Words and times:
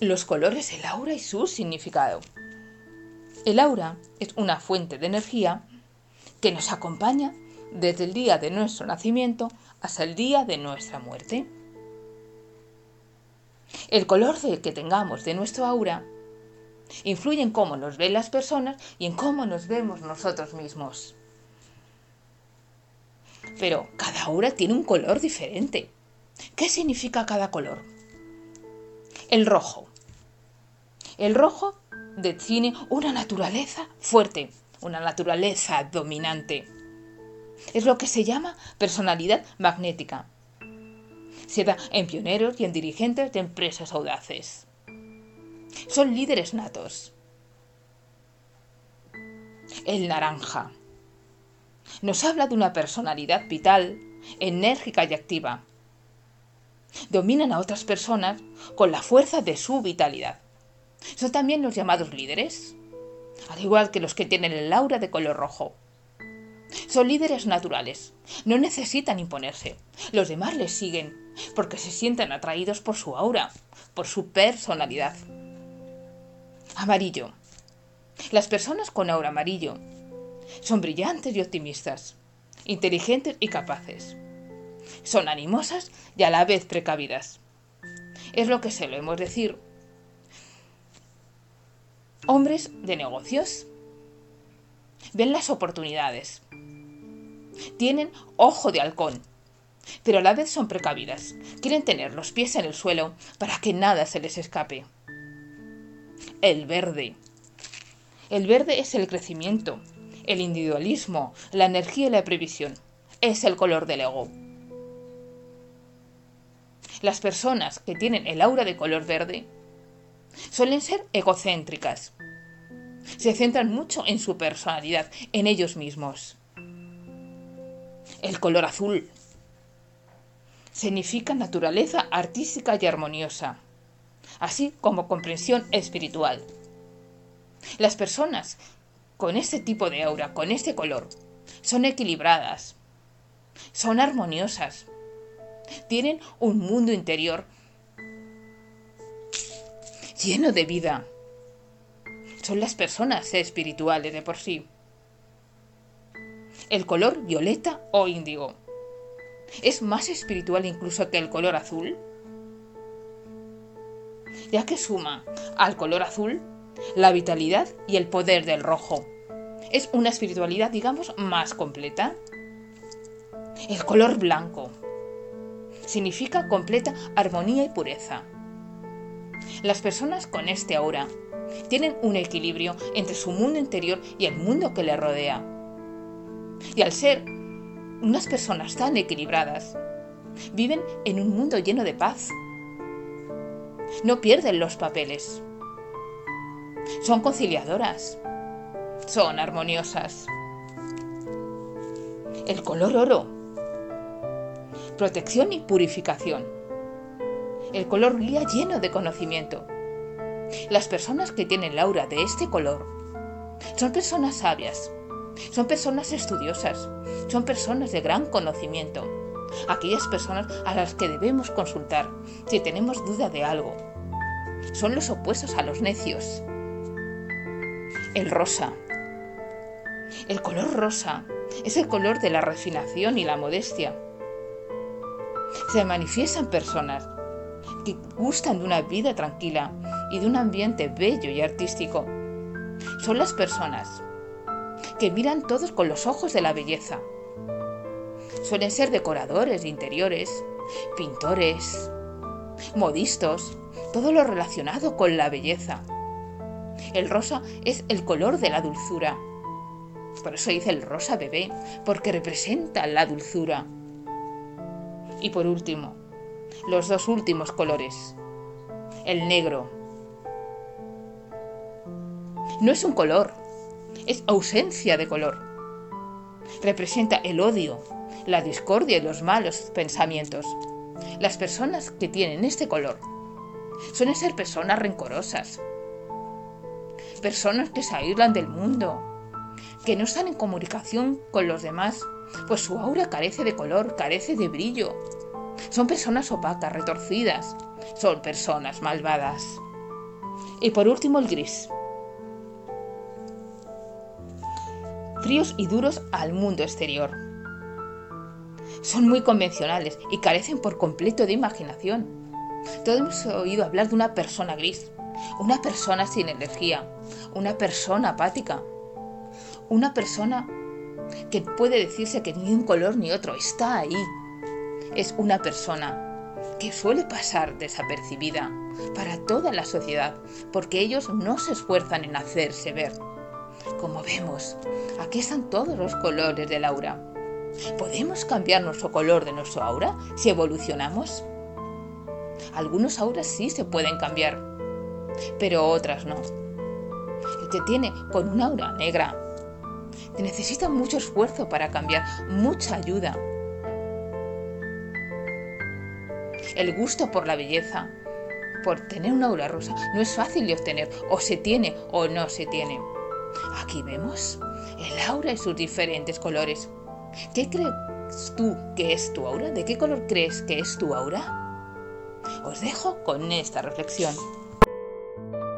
los 0.00 0.24
colores, 0.24 0.72
el 0.72 0.84
aura 0.84 1.14
y 1.14 1.18
su 1.18 1.46
significado. 1.46 2.20
El 3.44 3.60
aura 3.60 3.96
es 4.18 4.30
una 4.36 4.60
fuente 4.60 4.98
de 4.98 5.06
energía 5.06 5.66
que 6.40 6.52
nos 6.52 6.72
acompaña 6.72 7.32
desde 7.72 8.04
el 8.04 8.12
día 8.12 8.38
de 8.38 8.50
nuestro 8.50 8.86
nacimiento 8.86 9.48
hasta 9.80 10.04
el 10.04 10.14
día 10.14 10.44
de 10.44 10.58
nuestra 10.58 10.98
muerte. 10.98 11.46
El 13.88 14.06
color 14.06 14.36
que 14.40 14.72
tengamos 14.72 15.24
de 15.24 15.34
nuestro 15.34 15.64
aura 15.64 16.04
influye 17.04 17.42
en 17.42 17.50
cómo 17.50 17.76
nos 17.76 17.96
ven 17.96 18.12
las 18.12 18.30
personas 18.30 18.82
y 18.98 19.06
en 19.06 19.14
cómo 19.14 19.46
nos 19.46 19.66
vemos 19.66 20.00
nosotros 20.00 20.54
mismos. 20.54 21.14
Pero 23.58 23.88
cada 23.96 24.24
aura 24.24 24.50
tiene 24.50 24.74
un 24.74 24.84
color 24.84 25.20
diferente. 25.20 25.90
¿Qué 26.54 26.68
significa 26.68 27.26
cada 27.26 27.50
color? 27.50 27.82
El 29.28 29.46
rojo. 29.46 29.85
El 31.18 31.34
rojo 31.34 31.74
define 32.16 32.74
una 32.90 33.12
naturaleza 33.12 33.88
fuerte, 33.98 34.50
una 34.80 35.00
naturaleza 35.00 35.84
dominante. 35.84 36.66
Es 37.72 37.86
lo 37.86 37.96
que 37.96 38.06
se 38.06 38.24
llama 38.24 38.56
personalidad 38.76 39.44
magnética. 39.58 40.28
Se 41.46 41.64
da 41.64 41.76
en 41.90 42.06
pioneros 42.06 42.60
y 42.60 42.64
en 42.64 42.72
dirigentes 42.72 43.32
de 43.32 43.40
empresas 43.40 43.92
audaces. 43.92 44.66
Son 45.88 46.14
líderes 46.14 46.52
natos. 46.52 47.12
El 49.86 50.08
naranja. 50.08 50.72
Nos 52.02 52.24
habla 52.24 52.46
de 52.46 52.54
una 52.54 52.72
personalidad 52.74 53.48
vital, 53.48 53.98
enérgica 54.38 55.04
y 55.04 55.14
activa. 55.14 55.62
Dominan 57.08 57.52
a 57.52 57.58
otras 57.58 57.84
personas 57.84 58.40
con 58.74 58.90
la 58.90 59.00
fuerza 59.02 59.40
de 59.40 59.56
su 59.56 59.80
vitalidad. 59.80 60.40
Son 61.14 61.30
también 61.30 61.62
los 61.62 61.74
llamados 61.74 62.12
líderes, 62.12 62.74
al 63.48 63.60
igual 63.60 63.90
que 63.90 64.00
los 64.00 64.14
que 64.14 64.26
tienen 64.26 64.52
el 64.52 64.72
aura 64.72 64.98
de 64.98 65.10
color 65.10 65.36
rojo. 65.36 65.74
Son 66.88 67.08
líderes 67.08 67.46
naturales, 67.46 68.12
no 68.44 68.58
necesitan 68.58 69.18
imponerse. 69.18 69.76
Los 70.12 70.28
demás 70.28 70.56
les 70.56 70.72
siguen 70.72 71.34
porque 71.54 71.78
se 71.78 71.90
sienten 71.90 72.32
atraídos 72.32 72.80
por 72.80 72.96
su 72.96 73.16
aura, 73.16 73.50
por 73.94 74.06
su 74.06 74.28
personalidad. 74.28 75.16
Amarillo. 76.74 77.32
Las 78.32 78.48
personas 78.48 78.90
con 78.90 79.10
aura 79.10 79.28
amarillo 79.28 79.78
son 80.60 80.80
brillantes 80.80 81.34
y 81.36 81.40
optimistas, 81.40 82.16
inteligentes 82.64 83.36
y 83.40 83.48
capaces. 83.48 84.16
Son 85.02 85.28
animosas 85.28 85.90
y 86.16 86.22
a 86.22 86.30
la 86.30 86.44
vez 86.44 86.64
precavidas. 86.64 87.40
Es 88.32 88.48
lo 88.48 88.60
que 88.60 88.70
solemos 88.70 89.16
decir 89.16 89.58
Hombres 92.28 92.70
de 92.82 92.96
negocios 92.96 93.66
ven 95.12 95.30
las 95.30 95.48
oportunidades. 95.48 96.42
Tienen 97.78 98.10
ojo 98.36 98.72
de 98.72 98.80
halcón, 98.80 99.22
pero 100.02 100.18
a 100.18 100.22
la 100.22 100.34
vez 100.34 100.50
son 100.50 100.66
precavidas. 100.66 101.36
Quieren 101.62 101.84
tener 101.84 102.14
los 102.14 102.32
pies 102.32 102.56
en 102.56 102.64
el 102.64 102.74
suelo 102.74 103.14
para 103.38 103.60
que 103.60 103.72
nada 103.72 104.06
se 104.06 104.18
les 104.18 104.38
escape. 104.38 104.84
El 106.40 106.66
verde. 106.66 107.14
El 108.28 108.48
verde 108.48 108.80
es 108.80 108.96
el 108.96 109.06
crecimiento, 109.06 109.80
el 110.24 110.40
individualismo, 110.40 111.32
la 111.52 111.66
energía 111.66 112.08
y 112.08 112.10
la 112.10 112.24
previsión. 112.24 112.74
Es 113.20 113.44
el 113.44 113.54
color 113.54 113.86
del 113.86 114.00
ego. 114.00 114.28
Las 117.02 117.20
personas 117.20 117.78
que 117.78 117.94
tienen 117.94 118.26
el 118.26 118.42
aura 118.42 118.64
de 118.64 118.76
color 118.76 119.06
verde 119.06 119.46
suelen 120.50 120.80
ser 120.80 121.06
egocéntricas. 121.12 122.12
Se 123.18 123.34
centran 123.34 123.72
mucho 123.72 124.04
en 124.06 124.18
su 124.18 124.36
personalidad, 124.36 125.10
en 125.32 125.46
ellos 125.46 125.76
mismos. 125.76 126.36
El 128.22 128.40
color 128.40 128.64
azul 128.64 129.08
significa 130.72 131.34
naturaleza 131.34 132.06
artística 132.10 132.78
y 132.80 132.86
armoniosa, 132.86 133.58
así 134.40 134.74
como 134.80 135.08
comprensión 135.08 135.66
espiritual. 135.70 136.42
Las 137.78 137.96
personas 137.96 138.58
con 139.16 139.36
este 139.36 139.60
tipo 139.60 139.88
de 139.88 140.02
aura, 140.02 140.34
con 140.34 140.50
este 140.50 140.74
color, 140.74 141.08
son 141.62 141.84
equilibradas, 141.84 142.74
son 143.72 144.00
armoniosas, 144.00 144.86
tienen 145.88 146.20
un 146.38 146.58
mundo 146.58 146.92
interior 146.92 147.46
lleno 150.22 150.52
de 150.52 150.64
vida. 150.64 151.06
Son 152.42 152.60
las 152.60 152.74
personas 152.74 153.34
espirituales 153.34 154.12
de 154.12 154.22
por 154.22 154.36
sí. 154.36 154.66
El 156.70 156.86
color 156.86 157.22
violeta 157.22 157.80
o 157.92 158.08
índigo. 158.08 158.54
¿Es 159.62 159.82
más 159.82 160.08
espiritual 160.08 160.64
incluso 160.64 161.10
que 161.10 161.18
el 161.18 161.28
color 161.28 161.54
azul? 161.54 161.96
Ya 164.50 164.64
que 164.64 164.76
suma 164.76 165.24
al 165.56 165.76
color 165.76 166.02
azul 166.02 166.40
la 166.94 167.12
vitalidad 167.12 167.68
y 167.86 167.96
el 167.96 168.08
poder 168.08 168.44
del 168.44 168.62
rojo. 168.62 169.06
Es 169.70 169.90
una 169.92 170.08
espiritualidad, 170.08 170.70
digamos, 170.70 171.14
más 171.16 171.54
completa. 171.54 172.14
El 173.68 173.84
color 173.84 174.18
blanco 174.18 174.70
significa 175.84 176.48
completa 176.48 176.94
armonía 177.14 177.64
y 177.64 177.68
pureza. 177.70 178.24
Las 179.62 179.80
personas 179.80 180.26
con 180.26 180.48
este 180.48 180.76
aura 180.76 181.06
tienen 181.68 181.96
un 182.02 182.16
equilibrio 182.16 182.76
entre 182.94 183.14
su 183.14 183.30
mundo 183.30 183.58
interior 183.58 184.00
y 184.18 184.26
el 184.26 184.36
mundo 184.36 184.74
que 184.74 184.82
le 184.82 184.96
rodea. 184.96 185.42
Y 186.74 186.82
al 186.82 186.92
ser 186.92 187.24
unas 188.02 188.26
personas 188.26 188.76
tan 188.76 188.96
equilibradas, 188.96 189.76
viven 190.52 190.80
en 191.04 191.20
un 191.20 191.30
mundo 191.30 191.58
lleno 191.58 191.84
de 191.84 191.94
paz. 191.94 192.28
No 194.04 194.20
pierden 194.20 194.58
los 194.58 194.76
papeles. 194.76 195.42
Son 197.02 197.20
conciliadoras. 197.20 198.18
Son 199.06 199.38
armoniosas. 199.38 200.26
El 202.46 202.62
color 202.62 202.96
oro. 202.96 203.26
Protección 204.96 205.52
y 205.52 205.60
purificación 205.60 206.55
el 207.72 207.88
color 207.88 208.18
guía 208.18 208.44
lleno 208.44 208.80
de 208.80 208.90
conocimiento. 208.90 209.66
Las 210.70 210.88
personas 210.88 211.32
que 211.32 211.44
tienen 211.44 211.72
el 211.72 211.78
aura 211.78 212.06
de 212.06 212.22
este 212.22 212.48
color 212.48 212.86
son 213.76 213.92
personas 213.92 214.36
sabias, 214.36 214.90
son 215.50 215.66
personas 215.66 216.12
estudiosas, 216.12 216.88
son 217.28 217.44
personas 217.44 217.92
de 217.92 218.00
gran 218.00 218.26
conocimiento, 218.26 219.04
aquellas 219.68 220.06
personas 220.08 220.46
a 220.64 220.74
las 220.74 220.94
que 220.94 221.08
debemos 221.08 221.50
consultar 221.50 222.08
si 222.46 222.60
tenemos 222.60 223.04
duda 223.04 223.28
de 223.28 223.44
algo. 223.44 223.76
Son 224.72 224.94
los 224.94 225.10
opuestos 225.10 225.54
a 225.56 225.62
los 225.62 225.80
necios. 225.80 226.42
El 228.14 228.30
rosa. 228.30 228.72
El 230.28 230.40
color 230.40 230.72
rosa 230.74 231.24
es 231.64 231.76
el 231.76 231.88
color 231.88 232.20
de 232.20 232.30
la 232.30 232.40
refinación 232.40 233.18
y 233.18 233.24
la 233.24 233.36
modestia. 233.36 233.96
Se 235.72 235.84
manifiestan 235.84 236.50
personas 236.50 237.08
que 237.86 237.96
gustan 238.16 238.58
de 238.58 238.64
una 238.64 238.82
vida 238.82 239.14
tranquila 239.14 239.70
y 240.10 240.18
de 240.18 240.26
un 240.26 240.34
ambiente 240.36 240.88
bello 240.88 241.30
y 241.30 241.40
artístico. 241.40 242.04
Son 243.04 243.16
las 243.16 243.32
personas 243.32 244.02
que 244.98 245.12
miran 245.12 245.46
todos 245.46 245.70
con 245.70 245.88
los 245.88 246.08
ojos 246.08 246.32
de 246.32 246.40
la 246.40 246.52
belleza. 246.52 246.98
Suelen 248.42 248.72
ser 248.72 248.90
decoradores 248.90 249.62
de 249.62 249.68
interiores, 249.68 250.44
pintores, 250.96 251.92
modistos, 252.74 253.56
todo 253.92 254.10
lo 254.10 254.24
relacionado 254.24 254.96
con 254.96 255.16
la 255.16 255.30
belleza. 255.30 255.84
El 256.92 257.08
rosa 257.08 257.42
es 257.64 257.84
el 257.88 258.04
color 258.04 258.38
de 258.38 258.50
la 258.50 258.62
dulzura. 258.62 259.16
Por 260.24 260.34
eso 260.34 260.50
dice 260.50 260.70
el 260.70 260.82
rosa 260.82 261.16
bebé, 261.16 261.52
porque 261.84 262.10
representa 262.10 262.84
la 262.88 263.06
dulzura. 263.06 263.64
Y 265.20 265.30
por 265.30 265.46
último, 265.46 266.05
los 266.68 266.88
dos 266.88 267.08
últimos 267.08 267.52
colores. 267.52 268.14
El 269.04 269.28
negro. 269.28 269.70
No 272.60 272.72
es 272.72 272.84
un 272.84 272.92
color, 272.92 273.32
es 274.06 274.24
ausencia 274.26 274.96
de 274.96 275.08
color. 275.08 275.38
Representa 276.62 277.16
el 277.16 277.40
odio, 277.40 277.78
la 278.26 278.42
discordia 278.42 278.96
y 278.96 279.00
los 279.00 279.22
malos 279.22 279.70
pensamientos. 279.74 280.46
Las 281.20 281.36
personas 281.36 281.90
que 281.90 282.08
tienen 282.08 282.44
este 282.44 282.68
color 282.68 282.98
suelen 283.92 284.14
ser 284.14 284.34
personas 284.34 284.78
rencorosas, 284.78 285.60
personas 287.20 287.70
que 287.70 287.82
se 287.82 287.94
aíslan 287.94 288.32
del 288.32 288.48
mundo, 288.48 289.00
que 289.84 289.96
no 289.96 290.04
están 290.04 290.28
en 290.28 290.34
comunicación 290.34 291.20
con 291.30 291.46
los 291.46 291.62
demás, 291.62 292.00
pues 292.48 292.60
su 292.60 292.78
aura 292.78 293.08
carece 293.10 293.44
de 293.44 293.54
color, 293.54 293.96
carece 293.96 294.36
de 294.36 294.48
brillo, 294.48 294.94
son 295.70 295.86
personas 295.86 296.30
opacas, 296.32 296.72
retorcidas. 296.72 297.56
Son 297.96 298.20
personas 298.22 298.82
malvadas. 298.82 299.42
Y 300.60 300.70
por 300.70 300.88
último 300.88 301.18
el 301.18 301.28
gris. 301.28 301.68
Fríos 305.22 305.54
y 305.56 305.66
duros 305.66 306.02
al 306.12 306.32
mundo 306.32 306.62
exterior. 306.62 307.10
Son 308.82 309.08
muy 309.08 309.22
convencionales 309.22 309.98
y 310.10 310.18
carecen 310.18 310.58
por 310.58 310.78
completo 310.78 311.26
de 311.26 311.32
imaginación. 311.32 312.06
Todos 312.84 313.00
hemos 313.00 313.26
oído 313.26 313.64
hablar 313.64 313.88
de 313.88 313.94
una 313.94 314.14
persona 314.14 314.56
gris, 314.56 314.90
una 315.40 315.60
persona 315.60 316.06
sin 316.06 316.28
energía, 316.28 316.88
una 317.34 317.58
persona 317.58 318.10
apática, 318.10 318.62
una 319.68 319.94
persona 319.94 320.46
que 321.30 321.42
puede 321.42 321.78
decirse 321.78 322.22
que 322.22 322.32
ni 322.32 322.52
un 322.52 322.62
color 322.62 322.96
ni 322.96 323.10
otro 323.10 323.34
está 323.34 323.78
ahí. 323.78 323.96
Es 324.94 325.14
una 325.18 325.40
persona 325.40 326.02
que 326.58 326.72
suele 326.72 327.04
pasar 327.04 327.58
desapercibida 327.58 328.50
para 328.94 329.18
toda 329.26 329.52
la 329.52 329.64
sociedad, 329.64 330.14
porque 330.52 330.80
ellos 330.80 331.08
no 331.08 331.38
se 331.38 331.52
esfuerzan 331.52 332.04
en 332.04 332.16
hacerse 332.16 332.72
ver. 332.72 332.92
Como 333.80 334.02
vemos, 334.02 334.56
aquí 335.00 335.18
están 335.18 335.50
todos 335.50 335.76
los 335.76 335.94
colores 335.96 336.48
del 336.48 336.64
aura. 336.64 337.02
¿Podemos 337.78 338.24
cambiar 338.24 338.62
nuestro 338.62 338.92
color 338.92 339.24
de 339.24 339.32
nuestro 339.32 339.62
aura 339.62 339.96
si 340.16 340.28
evolucionamos? 340.28 341.24
Algunos 342.54 342.98
auras 342.98 343.26
sí 343.26 343.50
se 343.50 343.64
pueden 343.64 343.98
cambiar, 343.98 344.38
pero 345.38 345.66
otras 345.66 346.04
no. 346.04 346.16
El 347.42 347.48
que 347.50 347.60
tiene 347.62 347.92
con 348.12 348.28
un 348.28 348.42
aura 348.42 348.72
negra 348.72 349.16
necesita 350.18 350.68
mucho 350.68 350.98
esfuerzo 350.98 351.48
para 351.48 351.70
cambiar, 351.70 352.04
mucha 352.28 352.76
ayuda. 352.76 353.16
El 356.54 356.74
gusto 356.74 357.10
por 357.10 357.26
la 357.26 357.36
belleza, 357.36 357.90
por 358.64 358.86
tener 358.88 359.12
una 359.12 359.26
aura 359.26 359.48
rosa, 359.48 359.74
no 359.94 360.00
es 360.00 360.14
fácil 360.14 360.46
de 360.46 360.54
obtener, 360.54 360.88
o 361.10 361.20
se 361.20 361.36
tiene 361.36 361.76
o 361.90 362.08
no 362.08 362.28
se 362.28 362.46
tiene. 362.46 362.80
Aquí 363.62 363.82
vemos 363.82 364.38
el 364.78 365.00
aura 365.08 365.32
y 365.32 365.36
sus 365.36 365.56
diferentes 365.56 366.18
colores. 366.18 366.68
¿Qué 367.34 367.48
crees 367.48 368.34
tú 368.36 368.56
que 368.76 368.92
es 368.92 369.12
tu 369.12 369.26
aura? 369.26 369.50
¿De 369.50 369.64
qué 369.64 369.78
color 369.78 370.06
crees 370.06 370.42
que 370.42 370.58
es 370.58 370.76
tu 370.78 370.94
aura? 370.94 371.42
Os 372.44 372.60
dejo 372.60 373.02
con 373.04 373.32
esta 373.32 373.62
reflexión. 373.62 374.14